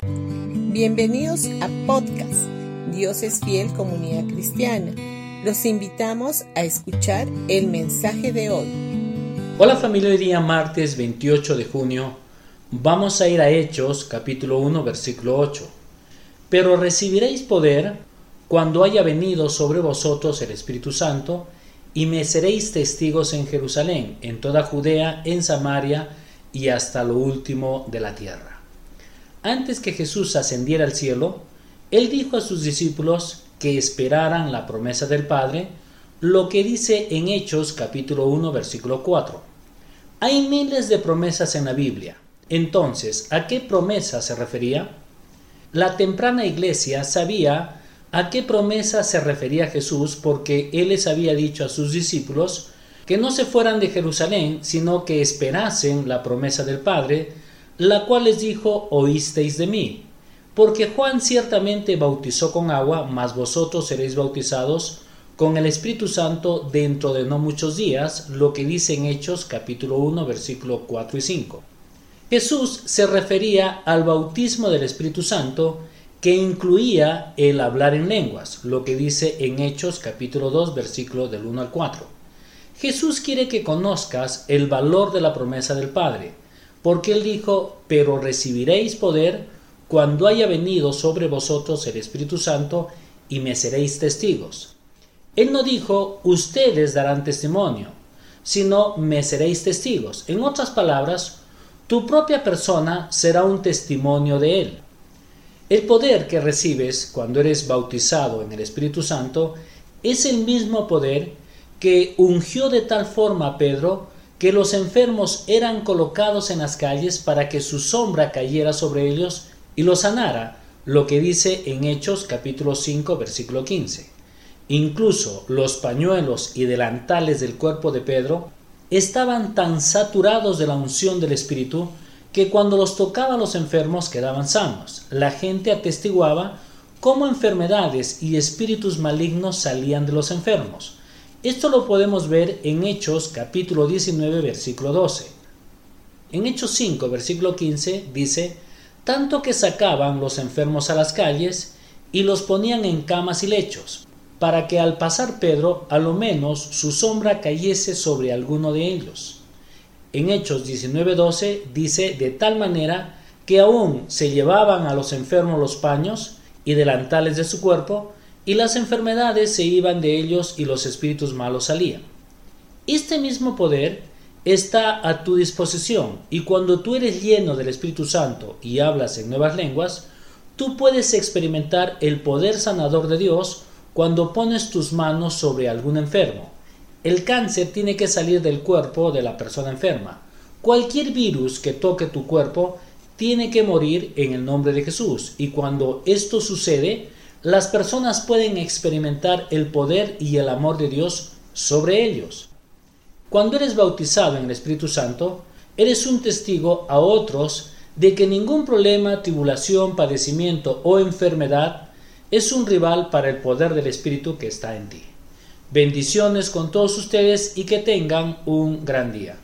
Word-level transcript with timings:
Bienvenidos 0.00 1.46
a 1.60 1.68
podcast 1.84 2.46
Dios 2.92 3.24
es 3.24 3.40
fiel 3.40 3.72
comunidad 3.72 4.32
cristiana. 4.32 4.92
Los 5.44 5.64
invitamos 5.64 6.44
a 6.54 6.62
escuchar 6.62 7.26
el 7.48 7.66
mensaje 7.66 8.32
de 8.32 8.48
hoy. 8.48 8.68
Hola 9.58 9.74
familia, 9.74 10.10
hoy 10.10 10.18
día 10.18 10.38
martes 10.38 10.96
28 10.96 11.56
de 11.56 11.64
junio 11.64 12.16
vamos 12.70 13.20
a 13.20 13.26
ir 13.26 13.40
a 13.40 13.50
Hechos 13.50 14.04
capítulo 14.04 14.58
1 14.58 14.84
versículo 14.84 15.36
8. 15.36 15.68
Pero 16.48 16.76
recibiréis 16.76 17.42
poder 17.42 17.96
cuando 18.46 18.84
haya 18.84 19.02
venido 19.02 19.48
sobre 19.48 19.80
vosotros 19.80 20.40
el 20.42 20.52
Espíritu 20.52 20.92
Santo 20.92 21.48
y 21.92 22.06
me 22.06 22.24
seréis 22.24 22.70
testigos 22.70 23.32
en 23.32 23.48
Jerusalén, 23.48 24.16
en 24.20 24.40
toda 24.40 24.62
Judea, 24.62 25.22
en 25.24 25.42
Samaria 25.42 26.10
y 26.52 26.68
hasta 26.68 27.02
lo 27.02 27.16
último 27.18 27.88
de 27.90 27.98
la 27.98 28.14
tierra. 28.14 28.57
Antes 29.42 29.80
que 29.80 29.92
Jesús 29.92 30.36
ascendiera 30.36 30.84
al 30.84 30.94
cielo, 30.94 31.42
él 31.90 32.10
dijo 32.10 32.36
a 32.36 32.40
sus 32.40 32.62
discípulos 32.62 33.44
que 33.58 33.78
esperaran 33.78 34.52
la 34.52 34.66
promesa 34.66 35.06
del 35.06 35.26
Padre, 35.26 35.68
lo 36.20 36.48
que 36.48 36.64
dice 36.64 37.08
en 37.10 37.28
Hechos 37.28 37.72
capítulo 37.72 38.26
1 38.26 38.52
versículo 38.52 39.02
4. 39.02 39.40
Hay 40.20 40.48
miles 40.48 40.88
de 40.88 40.98
promesas 40.98 41.54
en 41.54 41.64
la 41.64 41.72
Biblia. 41.72 42.16
Entonces, 42.48 43.28
¿a 43.30 43.46
qué 43.46 43.60
promesa 43.60 44.20
se 44.20 44.34
refería? 44.34 44.90
La 45.72 45.96
temprana 45.96 46.44
iglesia 46.44 47.04
sabía 47.04 47.82
a 48.10 48.30
qué 48.30 48.42
promesa 48.42 49.04
se 49.04 49.20
refería 49.20 49.68
Jesús 49.68 50.16
porque 50.16 50.70
él 50.72 50.88
les 50.88 51.06
había 51.06 51.34
dicho 51.34 51.64
a 51.64 51.68
sus 51.68 51.92
discípulos 51.92 52.70
que 53.06 53.18
no 53.18 53.30
se 53.30 53.44
fueran 53.44 53.80
de 53.80 53.88
Jerusalén, 53.88 54.58
sino 54.62 55.04
que 55.04 55.22
esperasen 55.22 56.08
la 56.08 56.22
promesa 56.22 56.64
del 56.64 56.80
Padre, 56.80 57.32
la 57.78 58.06
cual 58.06 58.24
les 58.24 58.40
dijo, 58.40 58.88
oísteis 58.90 59.56
de 59.56 59.66
mí. 59.66 60.04
Porque 60.54 60.88
Juan 60.88 61.20
ciertamente 61.20 61.94
bautizó 61.94 62.52
con 62.52 62.72
agua, 62.72 63.06
mas 63.06 63.36
vosotros 63.36 63.86
seréis 63.86 64.16
bautizados 64.16 65.02
con 65.36 65.56
el 65.56 65.66
Espíritu 65.66 66.08
Santo 66.08 66.68
dentro 66.72 67.12
de 67.12 67.22
no 67.22 67.38
muchos 67.38 67.76
días, 67.76 68.28
lo 68.30 68.52
que 68.52 68.64
dice 68.64 68.94
en 68.94 69.06
Hechos 69.06 69.44
capítulo 69.44 69.98
1 69.98 70.26
versículo 70.26 70.80
4 70.88 71.16
y 71.16 71.20
5. 71.20 71.62
Jesús 72.28 72.82
se 72.84 73.06
refería 73.06 73.82
al 73.84 74.02
bautismo 74.02 74.68
del 74.68 74.82
Espíritu 74.82 75.22
Santo 75.22 75.78
que 76.20 76.34
incluía 76.34 77.34
el 77.36 77.60
hablar 77.60 77.94
en 77.94 78.08
lenguas, 78.08 78.64
lo 78.64 78.84
que 78.84 78.96
dice 78.96 79.36
en 79.38 79.60
Hechos 79.60 80.00
capítulo 80.00 80.50
2 80.50 80.74
versículo 80.74 81.28
del 81.28 81.46
1 81.46 81.60
al 81.60 81.70
4. 81.70 82.04
Jesús 82.80 83.20
quiere 83.20 83.46
que 83.46 83.62
conozcas 83.62 84.44
el 84.48 84.66
valor 84.66 85.12
de 85.12 85.20
la 85.20 85.32
promesa 85.32 85.76
del 85.76 85.90
Padre, 85.90 86.34
porque 86.82 87.12
él 87.12 87.22
dijo, 87.22 87.78
pero 87.86 88.18
recibiréis 88.18 88.96
poder 88.96 89.46
cuando 89.88 90.26
haya 90.26 90.46
venido 90.46 90.92
sobre 90.92 91.26
vosotros 91.26 91.86
el 91.86 91.96
Espíritu 91.96 92.38
Santo 92.38 92.88
y 93.28 93.40
me 93.40 93.54
seréis 93.56 93.98
testigos. 93.98 94.74
Él 95.34 95.52
no 95.52 95.62
dijo, 95.62 96.20
ustedes 96.24 96.94
darán 96.94 97.24
testimonio, 97.24 97.88
sino 98.42 98.96
me 98.96 99.22
seréis 99.22 99.62
testigos. 99.62 100.24
En 100.26 100.42
otras 100.42 100.70
palabras, 100.70 101.38
tu 101.86 102.06
propia 102.06 102.44
persona 102.44 103.10
será 103.10 103.44
un 103.44 103.62
testimonio 103.62 104.38
de 104.38 104.60
Él. 104.60 104.78
El 105.68 105.82
poder 105.82 106.26
que 106.26 106.40
recibes 106.40 107.10
cuando 107.12 107.40
eres 107.40 107.66
bautizado 107.66 108.42
en 108.42 108.52
el 108.52 108.60
Espíritu 108.60 109.02
Santo 109.02 109.54
es 110.02 110.24
el 110.24 110.38
mismo 110.44 110.86
poder 110.86 111.32
que 111.78 112.14
ungió 112.16 112.68
de 112.68 112.80
tal 112.82 113.06
forma 113.06 113.46
a 113.46 113.58
Pedro 113.58 114.08
que 114.38 114.52
los 114.52 114.72
enfermos 114.72 115.44
eran 115.46 115.82
colocados 115.82 116.50
en 116.50 116.60
las 116.60 116.76
calles 116.76 117.18
para 117.18 117.48
que 117.48 117.60
su 117.60 117.80
sombra 117.80 118.30
cayera 118.30 118.72
sobre 118.72 119.08
ellos 119.08 119.46
y 119.74 119.82
lo 119.82 119.96
sanara, 119.96 120.58
lo 120.84 121.06
que 121.06 121.20
dice 121.20 121.64
en 121.66 121.84
Hechos 121.84 122.24
capítulo 122.24 122.74
5 122.74 123.16
versículo 123.16 123.64
15. 123.64 124.10
Incluso 124.68 125.44
los 125.48 125.78
pañuelos 125.78 126.52
y 126.54 126.64
delantales 126.64 127.40
del 127.40 127.54
cuerpo 127.54 127.90
de 127.90 128.00
Pedro 128.00 128.50
estaban 128.90 129.54
tan 129.54 129.80
saturados 129.80 130.58
de 130.58 130.66
la 130.66 130.74
unción 130.74 131.20
del 131.20 131.32
Espíritu 131.32 131.88
que 132.32 132.50
cuando 132.50 132.76
los 132.76 132.96
tocaba 132.96 133.36
los 133.36 133.54
enfermos 133.54 134.08
quedaban 134.08 134.46
sanos. 134.46 135.06
La 135.10 135.30
gente 135.30 135.72
atestiguaba 135.72 136.58
cómo 137.00 137.26
enfermedades 137.26 138.22
y 138.22 138.36
espíritus 138.36 138.98
malignos 138.98 139.58
salían 139.58 140.06
de 140.06 140.12
los 140.12 140.30
enfermos. 140.30 140.98
Esto 141.44 141.68
lo 141.68 141.86
podemos 141.86 142.28
ver 142.28 142.58
en 142.64 142.82
Hechos 142.82 143.28
capítulo 143.28 143.86
19 143.86 144.40
versículo 144.40 144.92
12. 144.92 145.28
En 146.32 146.48
Hechos 146.48 146.72
5 146.72 147.08
versículo 147.08 147.54
15 147.54 148.06
dice, 148.12 148.56
tanto 149.04 149.40
que 149.40 149.52
sacaban 149.52 150.18
los 150.18 150.38
enfermos 150.38 150.90
a 150.90 150.96
las 150.96 151.12
calles 151.12 151.74
y 152.10 152.24
los 152.24 152.42
ponían 152.42 152.84
en 152.84 153.02
camas 153.02 153.44
y 153.44 153.46
lechos, 153.46 154.08
para 154.40 154.66
que 154.66 154.80
al 154.80 154.98
pasar 154.98 155.38
Pedro 155.38 155.86
a 155.90 155.98
lo 155.98 156.12
menos 156.12 156.60
su 156.60 156.90
sombra 156.90 157.40
cayese 157.40 157.94
sobre 157.94 158.32
alguno 158.32 158.72
de 158.72 158.88
ellos. 158.88 159.42
En 160.12 160.30
Hechos 160.30 160.66
19:12 160.66 161.72
dice 161.72 162.16
de 162.18 162.32
tal 162.32 162.58
manera 162.58 163.20
que 163.46 163.60
aún 163.60 164.06
se 164.08 164.32
llevaban 164.32 164.88
a 164.88 164.94
los 164.94 165.12
enfermos 165.12 165.60
los 165.60 165.76
paños 165.76 166.38
y 166.64 166.74
delantales 166.74 167.36
de 167.36 167.44
su 167.44 167.60
cuerpo, 167.60 168.12
y 168.48 168.54
las 168.54 168.76
enfermedades 168.76 169.54
se 169.54 169.62
iban 169.62 170.00
de 170.00 170.18
ellos 170.18 170.54
y 170.56 170.64
los 170.64 170.86
espíritus 170.86 171.34
malos 171.34 171.64
salían. 171.64 172.00
Este 172.86 173.18
mismo 173.18 173.56
poder 173.56 174.04
está 174.46 175.06
a 175.06 175.22
tu 175.22 175.36
disposición 175.36 176.20
y 176.30 176.44
cuando 176.44 176.80
tú 176.80 176.96
eres 176.96 177.22
lleno 177.22 177.56
del 177.56 177.68
Espíritu 177.68 178.06
Santo 178.06 178.56
y 178.62 178.78
hablas 178.78 179.18
en 179.18 179.28
nuevas 179.28 179.54
lenguas, 179.54 180.06
tú 180.56 180.78
puedes 180.78 181.12
experimentar 181.12 181.98
el 182.00 182.22
poder 182.22 182.58
sanador 182.58 183.08
de 183.08 183.18
Dios 183.18 183.64
cuando 183.92 184.32
pones 184.32 184.70
tus 184.70 184.94
manos 184.94 185.34
sobre 185.34 185.68
algún 185.68 185.98
enfermo. 185.98 186.50
El 187.04 187.24
cáncer 187.24 187.70
tiene 187.70 187.96
que 187.96 188.08
salir 188.08 188.40
del 188.40 188.60
cuerpo 188.60 189.12
de 189.12 189.20
la 189.20 189.36
persona 189.36 189.68
enferma. 189.68 190.22
Cualquier 190.62 191.10
virus 191.10 191.58
que 191.58 191.74
toque 191.74 192.06
tu 192.06 192.26
cuerpo 192.26 192.78
tiene 193.16 193.50
que 193.50 193.62
morir 193.62 194.14
en 194.16 194.32
el 194.32 194.42
nombre 194.42 194.72
de 194.72 194.84
Jesús 194.84 195.34
y 195.36 195.48
cuando 195.48 196.02
esto 196.06 196.40
sucede, 196.40 197.17
las 197.42 197.68
personas 197.68 198.22
pueden 198.22 198.56
experimentar 198.56 199.46
el 199.50 199.66
poder 199.68 200.16
y 200.18 200.38
el 200.38 200.48
amor 200.48 200.76
de 200.76 200.88
Dios 200.88 201.32
sobre 201.52 202.04
ellos. 202.04 202.48
Cuando 203.30 203.56
eres 203.56 203.76
bautizado 203.76 204.36
en 204.36 204.44
el 204.44 204.50
Espíritu 204.50 204.88
Santo, 204.88 205.42
eres 205.76 206.06
un 206.06 206.20
testigo 206.20 206.86
a 206.88 206.98
otros 206.98 207.70
de 207.94 208.14
que 208.14 208.26
ningún 208.26 208.64
problema, 208.64 209.22
tribulación, 209.22 209.94
padecimiento 209.94 210.80
o 210.82 210.98
enfermedad 210.98 211.90
es 212.30 212.52
un 212.52 212.66
rival 212.66 213.10
para 213.10 213.30
el 213.30 213.38
poder 213.38 213.74
del 213.74 213.86
Espíritu 213.86 214.36
que 214.36 214.48
está 214.48 214.76
en 214.76 214.88
ti. 214.88 215.02
Bendiciones 215.70 216.50
con 216.50 216.70
todos 216.70 216.98
ustedes 216.98 217.52
y 217.56 217.64
que 217.64 217.78
tengan 217.78 218.38
un 218.46 218.84
gran 218.84 219.12
día. 219.12 219.36